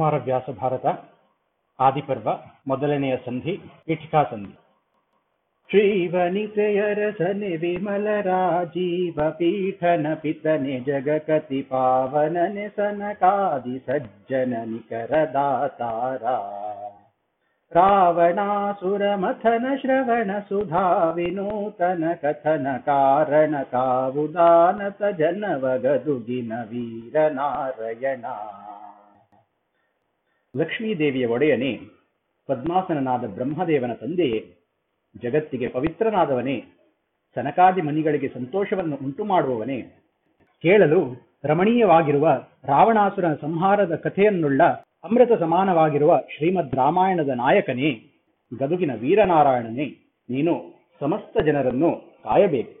[0.00, 0.86] ಕುಮಾರವ್ಯಾಸ ಭಾರತ
[1.78, 2.30] ಆದಿಪರ್ವ
[2.68, 4.54] ಮೊದಲನೆಯ ಸಂಧಿ ಪೀಠಿಕಾ ಸಂಧಿ
[5.70, 16.24] ಶ್ರೀವನಿತೆಯರಸನೆ ವಿಮಲ ರಾಜೀವ ಪೀಠನ ಪಿತನೆ ಜಗಕತಿ ಪಾವನನೆ ಸನಕಾದಿ ಸಜ್ಜನ ನಿಕರ ದಾತಾರ
[17.72, 23.54] ರಾವಣಾಸುರ ಮಥನ ಶ್ರವಣ ಸುಧಾ ವಿನೂತನ ಕಥನ ಕಾರಣ
[30.55, 31.79] ಲಕ್ಷ್ಮೀದೇವಿಯ ಒಡೆಯನೇ,
[32.47, 34.39] ಪದ್ಮಾಸನನಾದ ಬ್ರಹ್ಮದೇವನ ತಂದೆಯೇ,
[35.23, 36.63] ಜಗತ್ತಿಗೆ ಪವಿತ್ರನಾದವನೇ,
[37.35, 39.81] ಸನಕಾದಿ ಮನಿಗಳಿಗೆ ಸಂತೋಷವನ್ನು ಉಂಟು ಮಾಡುವವನೇ
[40.61, 42.27] ಕೇಳಲು ರಮಣೀಯವಾಗಿರುವ
[42.63, 44.63] ರಾವಣಾಸುರನ ಸಂಹಾರದ ಕಥೆಯನ್ನುಳ್ಳ
[45.03, 48.01] ಅಮೃತ ಸಮಾನವಾಗಿರುವ ಶ್ರೀಮದ್ ರಾಮಾಯಣದ ನಾಯಕನೇ,
[48.59, 49.85] ಗದುಗಿನ ವೀರನಾರಾಯಣನೇ,
[50.29, 50.53] ನೀನು
[50.99, 52.80] ಸಮಸ್ತ ಜನರನ್ನು ಕಾಯಬೇಕು.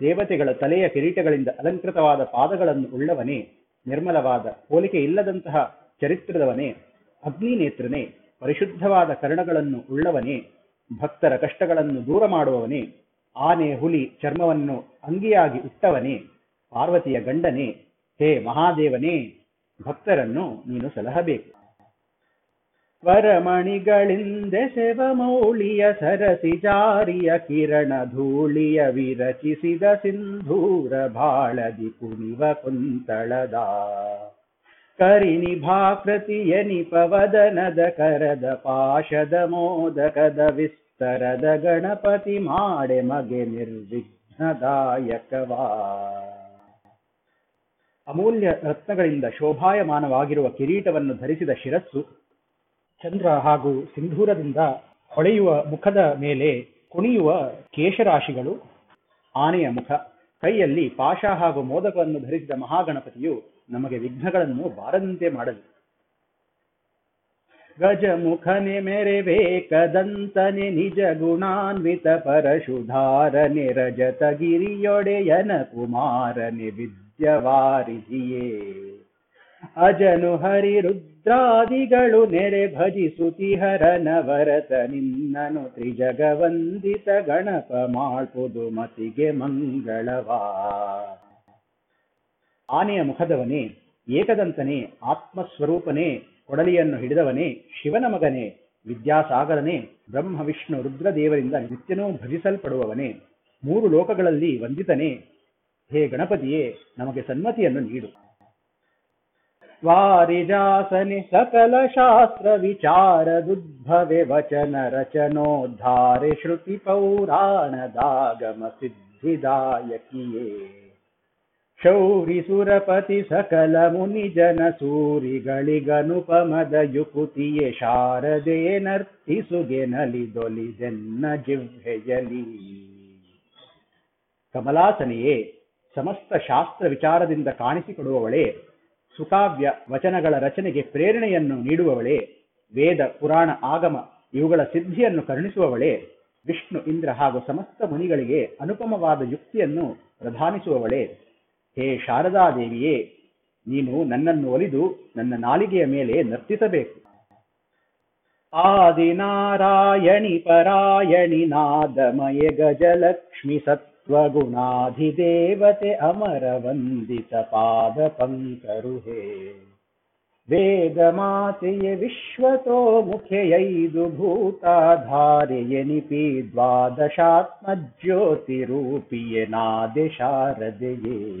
[0.00, 3.48] ದೇವತೆಗಳ ತಲೆಯ ಕಿರೀಟಗಳಿಂದ ಅಲಂಕೃತವಾದ ಪಾದಗಳನ್ನು ಉಳ್ಳವನೇ,
[3.86, 6.68] ನಿರ್ಮಲವಾದ, ಹೋಲಿಕೆ ಇಲ್ಲದಂತಹ ಚರಿತ್ರದವನೇ
[7.24, 10.42] ಅಗ್ನಿ ನೇತ್ರನೇ ಪರಿಶುದ್ಧವಾದ ಕರ್ಣಗಳನ್ನು ಉಳ್ಳವನೇ,
[11.02, 12.88] ಭಕ್ತರ ಕಷ್ಟಗಳನ್ನು ದೂರ ಮಾಡುವವನೇ,
[13.36, 16.16] ಆನೆ, ಹುಲಿ, ಚರ್ಮವನ್ನು ಅಂಗಿಯಾಗಿ ಉಟ್ಟವನೇ
[16.72, 17.66] ಪಾರ್ವತಿಯ ಗಂಡನೇ,
[18.20, 19.16] ಹೇ ಮಹಾದೇವನೇ,
[19.86, 21.57] ಭಕ್ತರನ್ನು ನೀನು ಸಲಹಬೇಕು.
[23.04, 33.54] ವರಮಣಿಗಳಿಂದೆಸೆವ ಶಿವಮೌಳಿಯ ಸರಸಿ ಜಾರಿಯ ಕಿರಣ ಧೂಳಿಯ ವಿರಚಿಸಿದ ಸಿಂಧೂರ ಬಾಳದಿ ಕುಣಿವ ಕುಂತಳದ.
[34.98, 44.34] ಕರಿನಿಭಾಕೃತಿಯ ನಿಪವದನದ ಕರದ ಪಾಶದ ಮೋದಕದ ವಿಸ್ತರದ ಗಣಪತಿ ಮಾಡೆ ಮಗೆ ನಿರ್ವಿಘ್ನದಾಯಕವಾ.
[48.08, 52.27] ಅಮೂಲ್ಯ ರತ್ನಗಳಿಂದ ಶೋಭಾಯಮಾನವಾಗಿರುವ ಕಿರೀಟವನ್ನು ಧರಿಸಿದ ಶಿರಸ್ಸು
[53.02, 54.56] ಚಂದ್ರ ಹಾಗೂ ಸಿಂಧೂರದಿಂದ
[55.08, 58.62] ಹೊಳೆಯುವ ಮುಖದ ಮೇಲೆ ಕುಣಿಯುವ ಕೇಶರಾಶಿಗಳು.
[59.36, 59.92] ಆನೆಯ ಮುಖ.
[60.40, 65.64] ಕೈಯಲ್ಲಿ ಪಾಶ ಹಾಗೂ ಮೋದಕವನ್ನು ಧರಿಸಿದ ಮಹಾಗಣಪತಿಯು ನಮಗೆ ವಿಘ್ನಗಳನ್ನು ಬಾರದಂತೆ ಮಾಡಲಿ.
[67.80, 78.44] ಗಜಮುಖನೆ ಮೆರೆಬೇಕದಂತನೆ ನಿಜ ಗುಣಾನ್ವಿತ ಪರಶುಧಾರನೆ ರಜತ ಗಿರಿಯೊಡೆಯನ ಕುಮಾರನೆ ವಿದ್ಯವಾರಿಧಿಯೇ
[79.76, 83.54] ಅಜನು ಹರಿ ರುದ್ರಾದಿಗಳು ನೆರೆ ಭಜಿಸುತಿ
[84.26, 90.40] ವರತ ನಿನ್ನನು ತ್ರಿಜಗವಂದಿತ ಗಣಪ ಮಾಡುವುದು ಮತಿಗೆ ಮಂಗಳವಾ.
[92.70, 93.70] ಆನೆಯ ಮುಖದವನೇ,
[94.08, 103.16] ಏಕದಂತನೇ, ಆತ್ಮಸ್ವರೂಪನೇ, ಕೊಡಲಿಯನ್ನು ಹಿಡಿದವನೇ, ಶಿವನ ಮಗನೇ, ವಿದ್ಯಾಸಾಗರನೇ, ಬ್ರಹ್ಮ, ವಿಷ್ಣು, ರುದ್ರದೇವರಿಂದ ನಿತ್ಯನೂ ಭಜಿಸಲ್ಪಡುವವನೇ,
[103.64, 105.10] ಮೂರು ಲೋಕಗಳಲ್ಲಿ ವಂದಿತನೇ.
[105.92, 108.27] ಹೇ ಗಣಪತಿಯೇ, ನಮಗೆ ಸನ್ಮತಿಯನ್ನು ನೀಡು.
[109.84, 120.66] ವಾರಿಜಾಸನೆ ಸಕಲ ಶಾಸ್ತ್ರ ವಿಚಾರದುದ್ಭವೆ ವಚನ ರಚನೋದ್ಧಾರೆ ಶ್ರುತಿ ಪೌರಾಣದಾಗಮ ಸಿದ್ಧಿದಾಯಕಿಯೇ.
[121.80, 129.86] ಶೌರಿ ಸುರಪತಿ ಸಕಲ ಮುನಿ ಜನ ಸೂರಿಗಳಿಗನುಪಮದ ಯುಕುತಿಯೇ ಶಾರದೆ ನರ್ತಿಸುಗೆ
[130.34, 132.44] ದೊಲಿದೆನ್ನ ಜಿಹ್ವೆಯಲಿ
[134.54, 135.54] ಕಮಲಾಸನೆಯೇ,
[135.96, 138.67] ಸಮಸ್ತ ಶಾಸ್ತ್ರ ವಿಚಾರದಿಂದ ಕಾಣಿಸಿಕೊಡುವವಳೇ
[139.16, 142.18] ಸುಕಾವ್ಯ ವಚನಗಳ ರಚನೆಗೆ ಪ್ರೇರಣೆಯನ್ನು ನೀಡುವವಳೇ,
[142.74, 146.08] ವೇದ, ಪುರಾಣ, ಆಗಮ, ಇವುಗಳ ಸಿದ್ಧಿಯನ್ನು ಕರುಣಿಸುವವಳೇ,
[146.46, 151.04] ವಿಷ್ಣು, ಇಂದ್ರ ಹಾಗೂ ಸಮಸ್ತ ಮುನಿಗಳಿಗೆ ಅನುಪಮವಾದ ಯುಕ್ತಿಯನ್ನು ಪ್ರಧಾನಿಸುವವಳೇ.
[151.78, 153.14] ಹೇ ಶಾರದಾದೇವಿಯೇ,
[153.68, 157.08] ನೀನು ನನ್ನನ್ನು ಒಲಿದು ನನ್ನ ನಾಲಿಗೆಯ ಮೇಲೆ ನರ್ತಿಸಬೇಕು.
[158.52, 163.97] ಆದಿನಾರಾಯಣಿ ಪರಾಯಣಿ ನಾದಮಯ ಗಜಲಕ್ಷ್ಮಿ ಸತ್ವಗುಣಾಧಿದೇವತೆ
[171.96, 181.40] ವಿಶ್ವತೋ ಮುಖೆಯೈದು ಭೂತಾಧಾರೆಯನಿಪಿ ದ್ವಾದಶಾತ್ಮಜ್ಯೋತಿ ರೂಪಿಯೆ ನಾದೆ ಶಾರದೆಯೇ.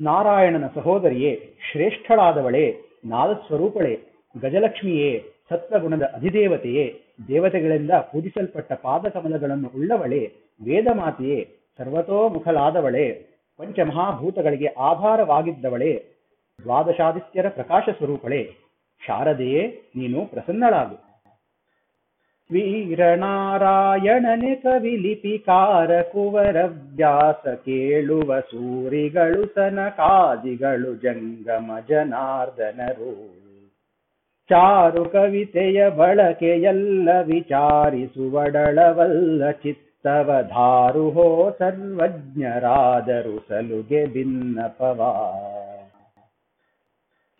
[0.00, 4.00] ನಾರಾಯಣನ ಸಹೋದರಿಯೇ ಶ್ರೇಷ್ಠಳಾದವಳೆ ನಾದಸ್ವರೂಪಳೆ
[4.40, 10.32] ಗಜಲಕ್ಷ್ಮಿಯೇ ಸತ್ವಗುಣದ ಅಧಿದೇವತೆಯೇ ದೇವತೆಗಳಿಂದ ಪೂಜಿಸಲ್ಪಟ್ಟ ಪಾದಕಮಲಗಳನ್ನು ಉಳ್ಳವಳೇ,
[10.64, 16.20] ವೇದಮಾತೆಯೇ ಸರ್ವತೋಮುಖಲಾದವಳೆ ಪಂಚಮಹಾಭೂತಗಳಿಗೆ ಆಧಾರವಾಗಿದ್ದವಳೆ
[16.64, 18.56] ದ್ವಾದಶಾದಿತ್ಯರ ಪ್ರಕಾಶ ಸ್ವರೂಪಳೆ
[19.06, 21.10] ಶಾರದೆಯೇ, ನೀನು ಪ್ರಸನ್ನಳಾಗು.
[22.50, 26.56] ವೀರನಾರಾಯಣನೆ ಕವಿಲಿಪಿಕಾರ ಕುವರ
[26.96, 33.40] ವ್ಯಾಸ ಕೇಳುವ ಸೂರಿಗಳು ಸನಕಾದಿಗಳು ಜಂಗಮ ಜನಾರ್ದನರು
[34.50, 45.40] ಚಾರು ಕವಿತೆಯ ಬಳಕೆಯಲ್ಲ ವಿಚಾರಿಸುವಡಳವಲ್ಲ ಚಿತ್ತವಧಾರು ಹೋ ಸರ್ವಜ್ಞರಾದರು ಸಲುಗೆ ಭಿನ್ನಪವಾ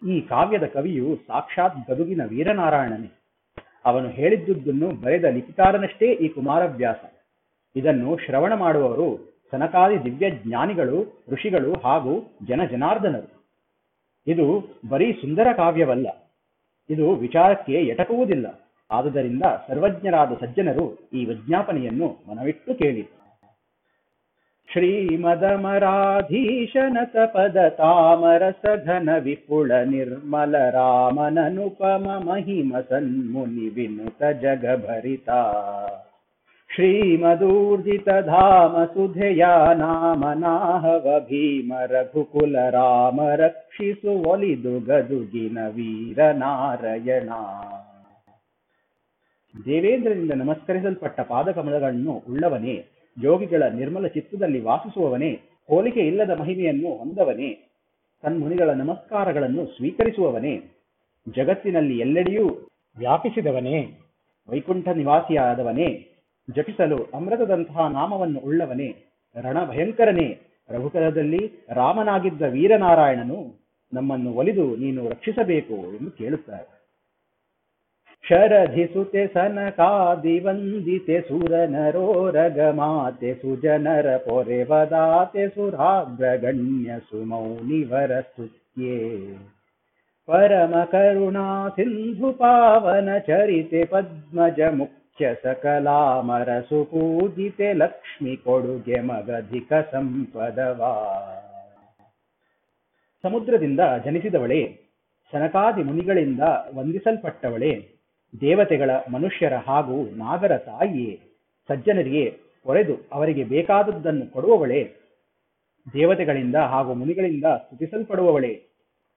[0.08, 3.10] ಈ ಕಾವ್ಯದ ಕವಿಯು ಸಾಕ್ಷಾತ್ ಗದುಗಿನ ವೀರನಾರಾಯಣನೇ.
[3.84, 7.00] ಅವನು ಹೇಳಿದ್ದುದನ್ನು ಬರೆದ ಲಿಖಿತಾರನಷ್ಟೇ ಈ ಕುಮಾರವ್ಯಾಸ.
[7.76, 13.44] ಇದನ್ನು ಶ್ರವಣ ಮಾಡುವವರು ಸನಕಾದಿ ದಿವ್ಯ ಜ್ಞಾನಿಗಳು ಋಷಿಗಳು ಹಾಗೂ ಜನಜನಾರ್ದನರು
[14.26, 16.29] ಇದು ಬರೀ ಸುಂದರ ಕಾವ್ಯವಲ್ಲ.
[16.90, 18.46] ಇದು ವಿಚಾರಕ್ಕೆ ಎಟಕುವುದಿಲ್ಲ.
[18.90, 23.20] ಆದುದರಿಂದ ಸರ್ವಜ್ಞರಾದ ಸಜ್ಜನರು ಈ ವಿಜ್ಞಾಪನೆಯನ್ನು ಮನವಿಟ್ಟು ಕೇಳಿ
[24.72, 35.30] ಶ್ರೀಮದಮರಾಧೀಶನ ಸಪದ ತಾಮರಸ ಘನ ವಿಪುಳ ನಿರ್ಮಲ ರಾಮನನುಪಮ ಮಹಿಮ ಸನ್ಮುನಿ ವಿನುತ ಜಗಭರಿತ.
[36.70, 47.30] ಶ್ರೀಮದೂರ್ಜಿತ ಧಾಮ ಸುಧೆಯ ನಾಮನಾಹವ ಭೀಮ ರಘುಕುಲ ರಾಮ ರಕ್ಷಿಸು ಒಲಿದು ಗದುಗಿನ ವೀರ ನಾರಾಯಣ
[49.66, 52.84] ದೇವೇಂದ್ರನಿಂದ ನಮಸ್ಕರಿಸಲ್ಪಟ್ಟ ಪಾದಕಮಲಗಳನ್ನು ಉಳ್ಳವನೇ,
[53.22, 57.50] ಯೋಗಿಗಳ ನಿರ್ಮಲ ಚಿತ್ತದಲ್ಲಿ ವಾಸಿಸುವವನೇ, ಹೋಲಿಕೆ ಇಲ್ಲದ ಮಹಿಮೆಯನ್ನು ಹೊಂದವನೇ
[58.24, 60.54] ತನ್ಮುನಿಗಳ ನಮಸ್ಕಾರಗಳನ್ನು ಸ್ವೀಕರಿಸುವವನೇ,
[61.26, 62.46] ಜಗತ್ತಿನಲ್ಲಿ ಎಲ್ಲೆಡೆಯೂ
[62.98, 63.88] ವ್ಯಾಪಿಸಿದವನೇ,
[64.48, 66.09] ವೈಕುಂಠ ನಿವಾಸಿಯಾದವನೇ
[66.48, 68.96] ಜಪಿಸಲು ಅಮೃತದಂತಹ ನಾಮವನ್ನು ಉಳ್ಳವನೇ,
[69.36, 70.28] ರಣಭಯಂಕರನೇ.
[70.70, 73.38] ರಘುಕಲದಲ್ಲಿ ರಾಮನಾಗಿದ್ದ ವೀರನಾರಾಯಣನು
[73.92, 76.80] ನಮ್ಮನ್ನು ಒಲಿದು ನೀನು ರಕ್ಷಿಸಬೇಕು ಎಂದು ಕೇಳುತ್ತಾರೆ.
[78.24, 88.96] ಶರಧಿಸುತೆ ಸನಕಾದಿ ವಂದಿತೆ ಸುರನರೋ ರಗಮಾತೆ ಸುಜನರ ಪೊರೆವದಾತೆ ಸುರಾಗ್ರಗಣ್ಯ ಸುಮೌನಿವರ ಸ್ತುತ್ಯೆ
[90.28, 101.16] ಪರಮ ಕರುಣಾ ಸಿಂಧು ಪಾವನ ಚರಿತೆ ಪದ್ಮಜ ಮುಖ್ಯ ಸಕಲಾಮರ ಪೂಜಿತೆ ಲಕ್ಷ್ಮಿ ಕೊಡುಗೆ ಮಗಧಿಕ ಸಂಪದವಾ.
[103.22, 104.80] ಸಮುದ್ರದಿಂದ ಜನಿಸಿದವಳೇ,
[105.32, 106.40] ಸನಕಾದಿ ಮುನಿಗಳಿಂದ
[106.74, 107.88] ವಂದಿಸಲ್ಪಟ್ಟವಳೇ,
[108.40, 111.20] ದೇವತೆಗಳ ಮನುಷ್ಯರ ಹಾಗೂ ನಾಗರ ತಾಯಿಯೇ,
[111.68, 114.94] ಸಜ್ಜನರಿಗೆ ಕೊರೆದು ಅವರಿಗೆ ಬೇಕಾದದ್ದನ್ನು ಕೊಡುವವಳೇ,
[115.92, 118.54] ದೇವತೆಗಳಿಂದ ಹಾಗೂ ಮುನಿಗಳಿಂದ ಸ್ತುತಿಸಲ್ಪಡುವವಳೇ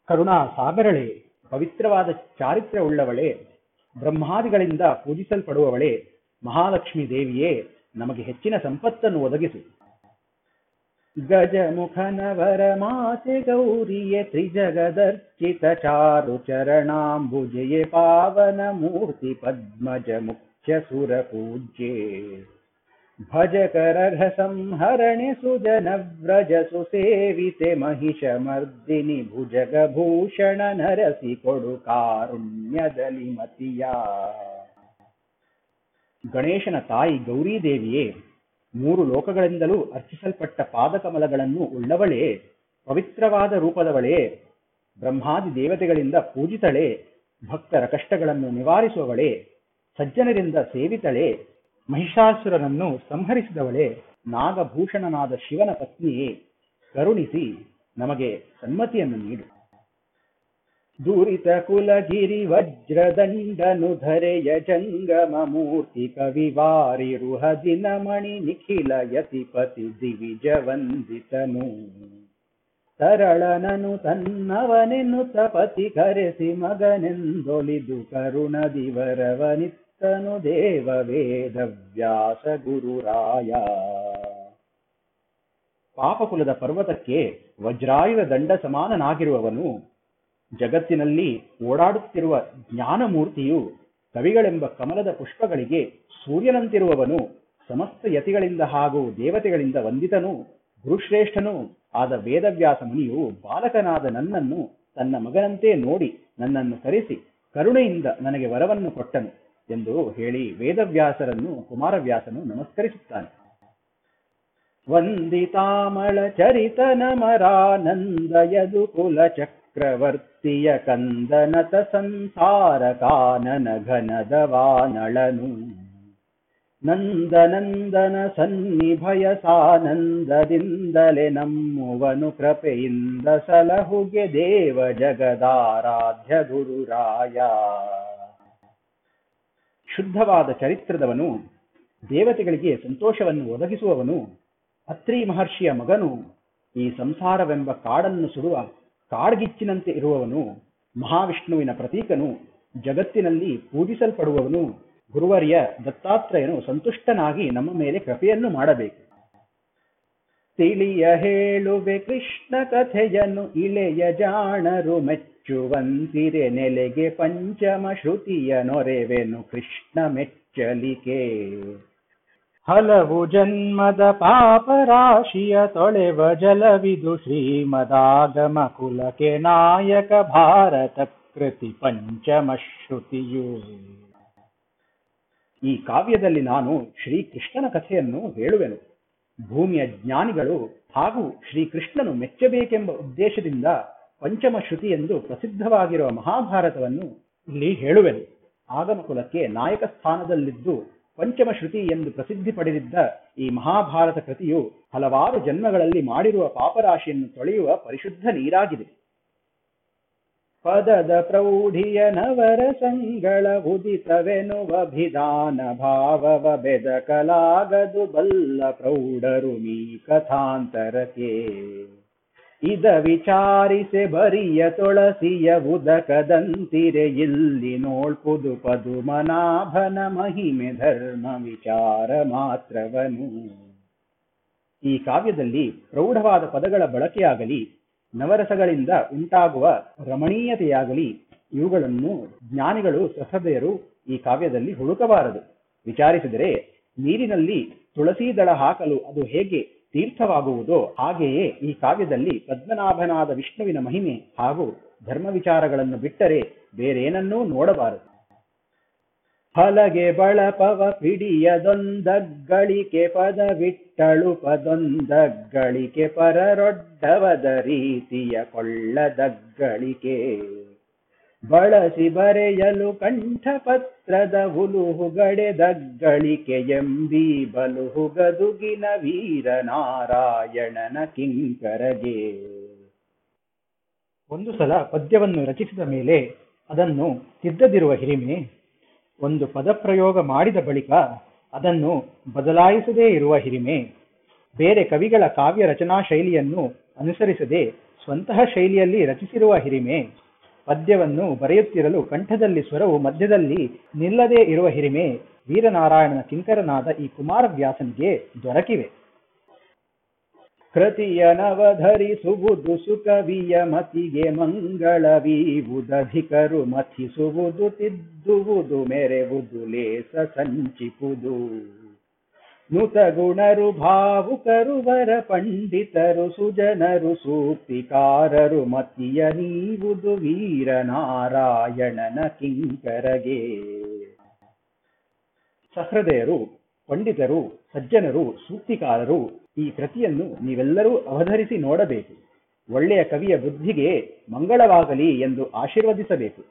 [0.07, 3.52] ಕರುಣಾ ಸಾಗರಳೆ ಪವಿತ್ರವಾದ ಚಾರಿತ್ರ್ಯ ಉಳ್ಳವಳೇ
[3.99, 6.07] ಬ್ರಹ್ಮಾದಿಗಳಿಂದ ಪೂಜಿಸಲ್ಪಡುವವಳೇ
[6.45, 9.83] ಮಹಾಲಕ್ಷ್ಮೀ ದೇವಿಯೇ, ನಮಗೆ ಹೆಚ್ಚಿನ ಸಂಪತ್ತನ್ನು ಒದಗಿಸು.
[11.27, 21.93] ಗಜಮುಖನವರ ಮಾತೆ ಗೌರಿಯೇ, ತ್ರಿಜಗದರ್ಚಿತ ಚಾರು ಚರಣಾಂಬುಜೆಯ ಪಾವನ ಮೂರ್ತಿ ಪದ್ಮಜ ಮುಖ್ಯ ಸುರ ಪೂಜ್ಯೆ
[23.31, 25.87] ಭಜಕರಘ ಸಂಹರಣಿ ಸುಜನ
[26.23, 33.85] ವ್ರಜ ಸುಸೇವಿತೆ ಮಹಿಷ ಮರ್ದಿನಿ ಭುಜಗಭೂಷಣ ನರಸಿ ಕೊಡು ಕಾರುಣ್ಯದಲ್ಲಿ ಮತಿಯ.
[36.33, 38.15] ಗಣೇಶನ ತಾಯಿ ಗೌರಿದೇವಿಯೇ,
[38.75, 42.41] ಮೂರು ಲೋಕಗಳಿಂದಲೂ ಅರ್ಚಿಸಲ್ಪಟ್ಟ ಪಾದಕಮಲಗಳನ್ನು ಉಳ್ಳವಳೇ,
[42.85, 44.39] ಪವಿತ್ರವಾದ ರೂಪದವಳೇ,
[44.99, 47.05] ಬ್ರಹ್ಮಾದಿ ದೇವತೆಗಳಿಂದ ಪೂಜಿತಳೆ,
[47.51, 49.47] ಭಕ್ತರ ಕಷ್ಟಗಳನ್ನು ನಿವಾರಿಸುವವಳೆ,
[49.97, 51.52] ಸಜ್ಜನರಿಂದ ಸೇವಿತಳೇ
[51.89, 56.29] ಮಹಿಷಾಸುರನನ್ನು ಸಂಹರಿಸಿದವಳೆ ನಾಗಭೂಷಣನಾದ ಶಿವನ ಪತ್ನಿಯೇ,
[56.95, 59.43] ಕರುಣಿಸಿ ನಮಗೆ ಸನ್ಮತಿಯನ್ನು ನೀಡು.
[61.05, 71.67] ದುರಿತ ಕುಲಗಿರಿ ವಜ್ರದಂಡನು ಧರೆಯ ಜಂಗಮ ಮೂರ್ತಿ ಕವಿವಾರಿರುಹ ದಿನಮಣಿ ನಿಖಿಲ ಯತಿಪತಿ ದಿವಿಜ ವಂದಿತನು.
[72.99, 79.82] ತರಳನನು ತನ್ನವನೆನ್ನುತ್ತ ತಪತಿ ಕರೆಸಿ ಮಗನೆಂದೊಲಿದು ಕರುಣದಿವರವನಿತ್ತನು
[80.43, 81.55] ದೇವ ವೇದ
[81.95, 83.51] ವ್ಯಾಸ ಗುರುರಾಯ.
[85.95, 89.93] ಪಾಪಕುಲದ ಪರ್ವತಕ್ಕೆ ವಜ್ರಾಯುರ ದಂಡ ಸಮಾನನಾಗಿರುವವನು,
[90.59, 91.29] ಜಗತ್ತಿನಲ್ಲಿ
[91.65, 92.41] ಓಡಾಡುತ್ತಿರುವ
[92.73, 93.59] ಜ್ಞಾನಮೂರ್ತಿಯು
[94.13, 95.81] ಕವಿಗಳೆಂಬ ಕಮಲದ ಪುಷ್ಪಗಳಿಗೆ
[96.25, 97.19] ಸೂರ್ಯನಂತಿರುವವನು,
[97.69, 100.33] ಸಮಸ್ತ ಯತಿಗಳಿಂದ ಹಾಗೂ ದೇವತೆಗಳಿಂದ ವಂದಿತನು,
[100.83, 104.61] ಗುರುಶ್ರೇಷ್ಠನೂ ಆದ ವೇದವ್ಯಾಸ ಮುನಿಯು ಬಾಲಕನಾದ ನನ್ನನ್ನು
[104.95, 107.15] ತನ್ನ ಮಗನಂತೆ ನೋಡಿ ನನ್ನನ್ನು ಕರೆಸಿ
[107.53, 109.43] ಕರುಣೆಯಿಂದ ನನಗೆ ವರವನ್ನು ಕೊಟ್ಟನು.
[109.69, 113.43] ಎಂದು ಹೇಳಿ ವೇದವ್ಯಾಸರನ್ನು, ಕುಮಾರವ್ಯಾಸನು ನಮಸ್ಕರಿಸುತ್ತಾನೆ.
[114.89, 116.79] ವಂದಿತಾಮಳ ಚರಿತ
[117.13, 125.49] ಮರಾನಂದಯದು ಕುಲ ಚಕ್ರವರ್ತಿಯ ಕಂದನತ ಸಂಸಾರ ಕಾನನ ಘನದವಾನಳನು
[126.85, 137.41] ನಂದನಂದನ ಸನ್ನಿಭಯ ಸಾನಂದದಿಂದಲೇ ನಮ್ಮುವನು ಕೃಪೆಯಿಂದ ಸಲಹುಗೆ ದೇವ ಜಗದಾರಾಧ್ಯ ಗುರುರಾಯ.
[139.95, 141.35] ಶುದ್ಧವಾದ ಚರಿತ್ರದವನು,
[142.09, 144.43] ದೇವತೆಗಳಿಗೆ ಸಂತೋಷವನ್ನು ಒದಗಿಸುವವನು,
[144.89, 146.09] ಅತ್ರಿ ಮಹರ್ಷಿಯ ಮಗನು,
[146.75, 148.63] ಈ ಸಂಸಾರವೆಂಬ ಕಾಡನ್ನು ಸುಡುವ
[149.09, 150.41] ಕಾಡ್ಗಿಚ್ಚಿನಂತೆ ಇರುವವನು,
[150.99, 152.29] ಮಹಾವಿಷ್ಣುವಿನ ಪ್ರತೀಕನು,
[152.83, 154.63] ಜಗತ್ತಿನಲ್ಲಿ ಪೂಜಿಸಲ್ಪಡುವವನು,
[155.13, 159.03] ಗುರುವರ್ಯ ದತ್ತಾತ್ರೇಯನು ಸಂತುಷ್ಟನಾಗಿ ನಮ್ಮ ಮೇಲೆ ಕೃಪೆಯನ್ನು ಮಾಡಬೇಕು.
[160.57, 165.01] ತಿಳಿಯ ಹೇಳುವೆ ಕೃಷ್ಣ ಕಥೆಯನ್ನು, ಇಳೆಯ ಜಾಣರು
[165.43, 171.19] ಮೆಚ್ಚುವಂತಿರೆ ನೆಲೆಗೆ ಪಂಚಮ ಶ್ರುತಿಯ ನೊರೆವೆನು ಕೃಷ್ಣ ಮೆಚ್ಚಲಿಕೆ.
[172.67, 180.99] ಹಲವು ಜನ್ಮದ ಪಾಪ ರಾಶಿಯ ತೊಳೆವ ಜಲವಿದು ಶ್ರೀಮದಾಗಮ ಕುಲಕ್ಕೆ ನಾಯಕ ಭಾರತ
[181.35, 183.47] ಕೃತಿ ಪಂಚಮ ಶ್ರುತಿಯು
[185.63, 188.79] ಈ ಕಾವ್ಯದಲ್ಲಿ ನಾನು ಶ್ರೀಕೃಷ್ಣನ ಕಥೆಯನ್ನು ಹೇಳುವೆನು.
[189.49, 190.57] ಭೂಮಿಯ ಜ್ಞಾನಿಗಳು
[190.95, 193.65] ಹಾಗೂ ಶ್ರೀಕೃಷ್ಣನು ಮೆಚ್ಚಬೇಕೆಂಬ ಉದ್ದೇಶದಿಂದ
[194.23, 197.07] ಪಂಚಮ ಶ್ರುತಿ ಎಂದು ಪ್ರಸಿದ್ಧವಾಗಿರುವ ಮಹಾಭಾರತವನ್ನು
[197.47, 198.21] ಇಲ್ಲಿ ಹೇಳುವೆನು.
[198.69, 200.75] ಆಗಮಕುಲಕ್ಕೆ ನಾಯಕ ಸ್ಥಾನದಲ್ಲಿದ್ದು
[201.17, 202.93] ಪಂಚಮ ಶ್ರುತಿ ಎಂದು ಪ್ರಸಿದ್ಧಿ ಪಡೆದಿದ್ದ
[203.37, 208.85] ಈ ಮಹಾಭಾರತ ಕೃತಿಯು ಹಲವಾರು ಜನ್ಮಗಳಲ್ಲಿ ಮಾಡಿರುವ ಪಾಪರಾಶಿಯನ್ನು ತೊಳೆಯುವ ಪರಿಶುದ್ಧ ನೀರಾಗಿದೆ.
[210.65, 221.33] ಪದದ ಪ್ರೌಢಿಯ ನವರ ಸಂಗಳ ಉದಿತವೆನುವಭಿಧಾನ ಭಾವವ ಬೆದಕಲಾಗದು ಬಲ್ಲ ಪ್ರೌಢರು ಮೀ ಕಥಾಂತರಕ್ಕೆ.
[222.63, 233.27] ಇದ ವಿಚಾರಿಸೆ ಬರಿಯ ತೊಳಸಿಯ ಉದಕದಂತಿರೆ ಇಲ್ಲಿ ನೋಳ್ಪುದು ಪದುಮನಾಭನ ಮಹಿಮೆ ಧರ್ಮ ವಿಚಾರ ಮಾತ್ರವನು.
[234.83, 237.61] ಈ ಕಾವ್ಯದಲ್ಲಿ ಪ್ರೌಢವಾದ ಪದಗಳ ಬಳಕೆಯಾಗಲಿ,
[238.15, 241.09] ನವರಸಗಳಿಂದ ಉಂಟಾಗುವ ರಮಣೀಯತೆಯಾಗಲಿ,
[241.53, 245.39] ಇವುಗಳನ್ನು ಜ್ಞಾನಿಗಳು, ಸಹೃದಯರು ಈ ಕಾವ್ಯದಲ್ಲಿ ಹುಡುಕಬಾರದು.
[245.85, 246.51] ವಿಚಾರಿಸಿದರೆ
[246.99, 255.27] ನೀರಿನಲ್ಲಿ ತುಳಸಿ ದಳ ಹಾಕಲು ಅದು ಹೇಗೆ ತೀರ್ಥವಾಗುವುದೋ ಹಾಗೆಯೇ ಈ ಕಾವ್ಯದಲ್ಲಿ ಪದ್ಮನಾಭನಾದ ವಿಷ್ಣುವಿನ ಮಹಿಮೆ ಹಾಗೂ ಧರ್ಮ
[255.27, 258.13] ವಿಚಾರಗಳನ್ನು ಬಿಟ್ಟರೆ ಬೇರೇನನ್ನೂ ನೋಡಬಾರದು.
[259.55, 270.41] ಹಲಗೆ ಬಳಪವ ಪದ ಪದವಿಟ್ಟಳು ಪದೊಂದಗ್ಗಳಿಕೆ ಪರರೊಡ್ಡವದ ರೀತಿಯ ಕೊಳ್ಳದಗ್ಗಳಿಕೆ.
[271.49, 274.33] ಬಳಸಿ ಬರೆಯಲು ಕಂಠಪತ್ರದ
[276.49, 282.19] ಎಂಬಿ ಬಲುಹುಗದುಗಿನ ವೀರ ವೀರನಾರಾಯಣನ ಕಿಂಕರಗೆ.
[284.31, 286.35] ಒಂದು ಸಲ ಪದ್ಯವನ್ನು ರಚಿಸಿದ ಮೇಲೆ
[286.69, 288.51] ಅದನ್ನು ತಿದ್ದದಿರುವ ಹಿರಿಮೆ,
[289.21, 290.91] ಒಂದು ಪದಪ್ರಯೋಗ ಮಾಡಿದ ಬಳಿಕ
[291.53, 293.93] ಅದನ್ನು ಬದಲಾಯಿಸದೇ ಇರುವ ಹಿರಿಮೆ,
[294.57, 297.71] ಬೇರೆ ಕವಿಗಳ ಕಾವ್ಯ ರಚನಾ ಶೈಲಿಯನ್ನು ಅನುಸರಿಸದೆ
[298.03, 300.22] ಸ್ವಂತಹ ಶೈಲಿಯಲ್ಲಿ ರಚಿಸಿರುವ ಹಿರಿಮೆ.
[300.65, 308.89] ಪದ್ಯವನ್ನು ಬರೆಯುತ್ತಿರಲು ಕಂಠದಲ್ಲಿ ಸ್ವರವು ಮಧ್ಯದಲ್ಲಿ ನಿಲ್ಲದೇ ಇರುವ ಹಿರಿಮೆ ವೀರನಾರಾಯಣನ ಕಿಂಕರನಾದ ಈ ಕುಮಾರವ್ಯಾಸನಿಗೆ ದೊರಕಿವೆ.
[310.73, 321.82] ಕೃತಿಯ ನವಧರಿಸುವುದು ಸುಕವಿಯ ಮತಿಗೆ ಮಂಗಳವೀವುದಧಿಕರು ಮಥಿಸುವುದು ತಿದ್ದುವುದು, ಮೆರೆವುದು ಲೇಸ ಸಂಚಿಪುದು.
[322.71, 333.61] ನುತ ಗುಣರು ಭಾವುಕರು ವರ ಪಂಡಿತರು ಸುಜನರು ಸೂಕ್ತಿಕಾರರು ಮತಿಯ ನೀವುದು ವೀರನಾರಾಯಣನ ಕಿಂಕರಗೆ.
[335.75, 342.13] ಸಹೃದಯರು ಪಂಡಿತರು, ಸಜ್ಜನರು, ಸೂಕ್ತಿಕಾರರು ಈ ಕೃತಿಯನ್ನು ನೀವೆಲ್ಲರೂ ಅವಧರಿಸಿ ನೋಡಬೇಕು.
[342.73, 346.43] ಒಳ್ಳೆಯ ಕವಿಯ ಬುದ್ಧಿಗೆ ಮಂಗಳವಾಗಲಿ ಎಂದು ಆಶೀರ್ವದಿಸಬೇಕು.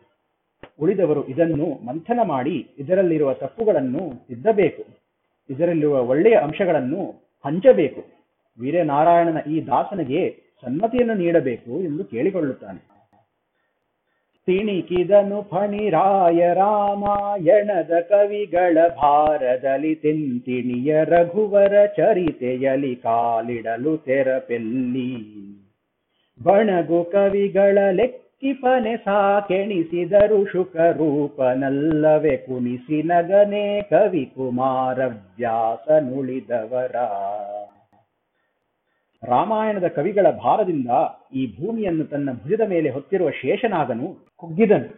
[0.80, 5.01] ಉಳಿದವರು ಇದನ್ನು ಮಂಥನ ಮಾಡಿ ಇದರಲ್ಲಿರುವ ತಪ್ಪುಗಳನ್ನು ತಿದ್ದಬೇಕು.
[5.52, 7.02] ಇದರಲ್ಲಿರುವ ಒಳ್ಳೆಯ ಅಂಶಗಳನ್ನು
[7.44, 8.02] ಹಂಚಬೇಕು.
[8.60, 12.92] ವೀರನಾರಾಯಣನ ಈ ದಾಸನಿಗೆ ಸನ್ಮತಿಯನ್ನು ನೀಡಬೇಕು ಎಂದು ಕೇಳಿಕೊಳ್ಳುತ್ತಾನೆ.
[14.46, 25.12] ತಿಣಿಕಿದನು ಫಣಿರಾಯ ರಾಮಾಯಣದ ಕವಿಗಳ ಭಾರದಲ್ಲಿ ತಿಂತಿಣಿಯ ರಘುವರ ಚರಿತೆಯಲಿ ಕಾಲಿಡಲು ತೆರಪೆಲ್ಲಿ.
[26.42, 27.78] ಬಣಗು ಕವಿಗಳ
[28.42, 34.98] ಲೆಕ್ಕಿಪನೆ ಸಾಕೆಣಿಸಿದರು ಶುಕ ರೂಪನಲ್ಲವೆ ಕುಣಿಸಿ ನಗನೆ ಕವಿ ಕುಮಾರ
[35.36, 36.96] ವ್ಯಾಸನುಳಿದವರ
[39.22, 40.90] ರಾಮಾಯಣದ ಕವಿಗಳ ಭಾರದಿಂದ
[41.34, 44.90] ಈ ಭೂಮಿಯನ್ನು ತನ್ನ ಭುಜದ ಮೇಲೆ ಹೊತ್ತಿರುವ ಶೇಷನಾಗನು ಕುಗ್ಗಿದನು.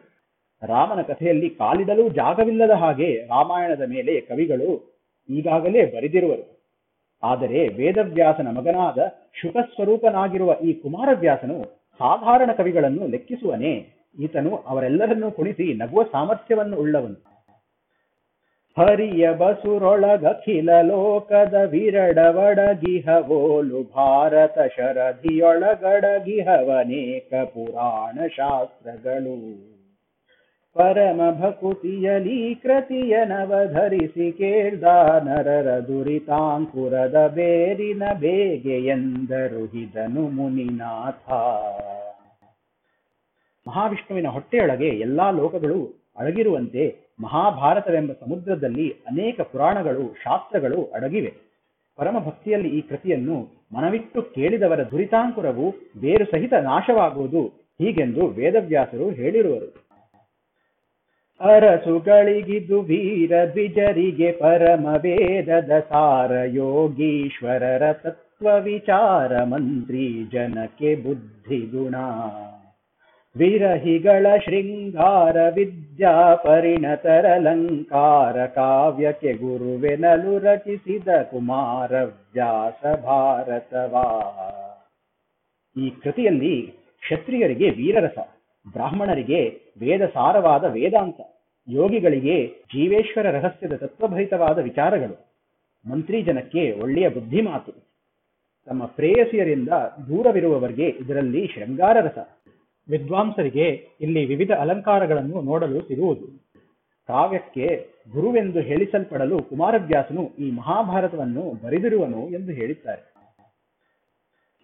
[0.62, 4.70] ರಾಮನ ಕಥೆಯಲ್ಲಿ ಕಾಲಿಡಲೂ ಜಾಗವಿಲ್ಲದ ಹಾಗೆ ರಾಮಾಯಣದ ಮೇಲೆ ಕವಿಗಳು
[5.28, 6.44] ಈಗಾಗಲೇ ಬರೆದಿರುವರು.
[7.22, 8.98] ಆದರೆ ವೇದವ್ಯಾಸನ ಮಗನಾದ
[9.40, 17.34] ಶುಕಸ್ವರೂಪನಾಗಿರುವ ಈ ಕುಮಾರವ್ಯಾಸನು ಸಾಧಾರಣ ಕವಿಗಳನ್ನು ಲೆಕ್ಕಿಸುವನೇ ಈತನು ಅವರೆಲ್ಲರನ್ನೂ ಕುಣಿಸಿ ನಗುವ ಸಾಮರ್ಥ್ಯವನ್ನು ಉಳ್ಳವನು.
[18.76, 29.73] ಹರಿಯ ಬಸುರೊಳಗಖಿಲ ಲೋಕದ ವಿರಡವಡಗಿಹವೋಲು ಭಾರತ ಶರಧಿಯೊಳಗಡಗಿಹವನೇಕ ಪುರಾಣ ಶಾಸ್ತ್ರಗಳು
[30.74, 34.82] ಪರಮ ಭಕುತಿಯಲಿ ಕೃತಿಯ ನವಧರಿಸಿ ಕೇಳ್ದ
[35.24, 41.30] ನರರ ದುರಿತಾಂಕುರದ ಬೇರಿನ ಬೇಗೆ ಎಂದರು ಹಿದನು ಮುನಿನಾಥ.
[43.68, 51.34] ಮಹಾವಿಷ್ಣುವಿನ ಹೊಟ್ಟೆಯೊಳಗೆ ಎಲ್ಲಾ ಲೋಕಗಳು ಅಡಗಿರುವಂತೆ ಮಹಾಭಾರತವೆಂಬ ಸಮುದ್ರದಲ್ಲಿ ಅನೇಕ ಪುರಾಣಗಳು, ಶಾಸ್ತ್ರಗಳು ಅಡಗಿವೆ.
[51.96, 57.46] ಪರಮ ಭಕ್ತಿಯಲ್ಲಿ ಈ ಕೃತಿಯನ್ನು ಮನವಿಟ್ಟು ಕೇಳಿದವರ ದುರಿತಾಂಕುರವು ಬೇರು ಸಹಿತ ನಾಶವಾಗುವುದು
[57.78, 59.83] ಹೀಗೆಂದು ವೇದವ್ಯಾಸರು ಹೇಳಿರುವರು.
[61.40, 71.94] ಅರಸುಗಳಿಗಿದು ವೀರ ದ್ವಿಜರಿಗೆ ಪರಮ ವೇದದ ಸಾರ ಯೋಗೀಶ್ವರರ ತತ್ವ ವಿಚಾರ ಮಂತ್ರಿ ಜನಕ್ಕೆ ಬುದ್ಧಿ ಗುಣ.
[73.36, 84.30] ವಿರಹಿಗಳ ಶೃಂಗಾರ ವಿದ್ಯಾ ಪರಿಣತರಲಂಕಾರ ಕಾವ್ಯಕ್ಕೆ ಗುರುವೆನಲು ರಚಿಸಿದ ಕುಮಾರ ವ್ಯಾಸ ಭಾರತವಾ.
[85.76, 88.18] ಈ ಕೃತಿಯಲ್ಲಿ ಕ್ಷತ್ರಿಯರಿಗೆ ವೀರರಸ.
[88.72, 91.20] ಬ್ರಾಹ್ಮಣರಿಗೆ ವೇದ ಸಾರವಾದ ವೇದಾಂತ,
[91.68, 95.34] ಯೋಗಿಗಳಿಗೆ ಜೀವೇಶ್ವರ ರಹಸ್ಯದ ತತ್ವಭರಿತವಾದ ವಿಚಾರಗಳು
[95.90, 97.72] ಮಂತ್ರಿ ಜನಕ್ಕೆ ಒಳ್ಳೆಯ ಬುದ್ಧಿ ಮಾತು
[98.66, 99.68] ತಮ್ಮ ಪ್ರೇಯಸಿಯರಿಂದ
[100.08, 102.18] ದೂರವಿರುವವರಿಗೆ ಇದರಲ್ಲಿ ಶೃಂಗಾರ ರಸ.
[102.88, 106.26] ವಿದ್ವಾಂಸರಿಗೆ ಇಲ್ಲಿ ವಿವಿಧ ಅಲಂಕಾರಗಳನ್ನು ನೋಡಲು ಸಿಗುವುದು.
[107.06, 113.13] ಕಾವ್ಯಕ್ಕೆ ಗುರುವೆಂದು ಹೇಳಿಸಲ್ಪಡಲು ಕುಮಾರವ್ಯಾಸನು ಈ ಮಹಾಭಾರತವನ್ನು ಬರೆದಿರುವನು ಎಂದು ಹೇಳಿದ್ದಾರೆ.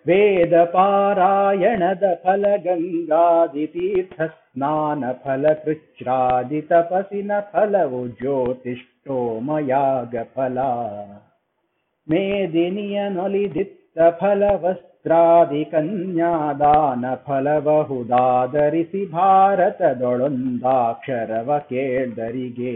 [0.07, 10.57] ವೇದ ಪಾರಾಯಣದ ಫಲ ಗಂಗಾದಿ ತೀರ್ಥ ಸ್ನಾನ ಫಲ ಕೃಚ್ರಾದಿ ತಪಸಿನ ಫಲವು ಜ್ಯೋತಿಷ್ಠೋಮಯಾಗ ಫಲ
[12.09, 13.77] ಮೇದಿನಿಯ ನೊಲಿದಿತ್ತ
[14.21, 20.39] ಫಲ ವಸ್ತ್ರಾದಿ ಕನ್ಯಾದಾನ ಫಲಬಹುದಾದರಿಸಿ ಭಾರತದೊಳೊಂದಾಕ್ಷರವ
[21.69, 22.75] ಕೇಳ್ದರಿಗೆ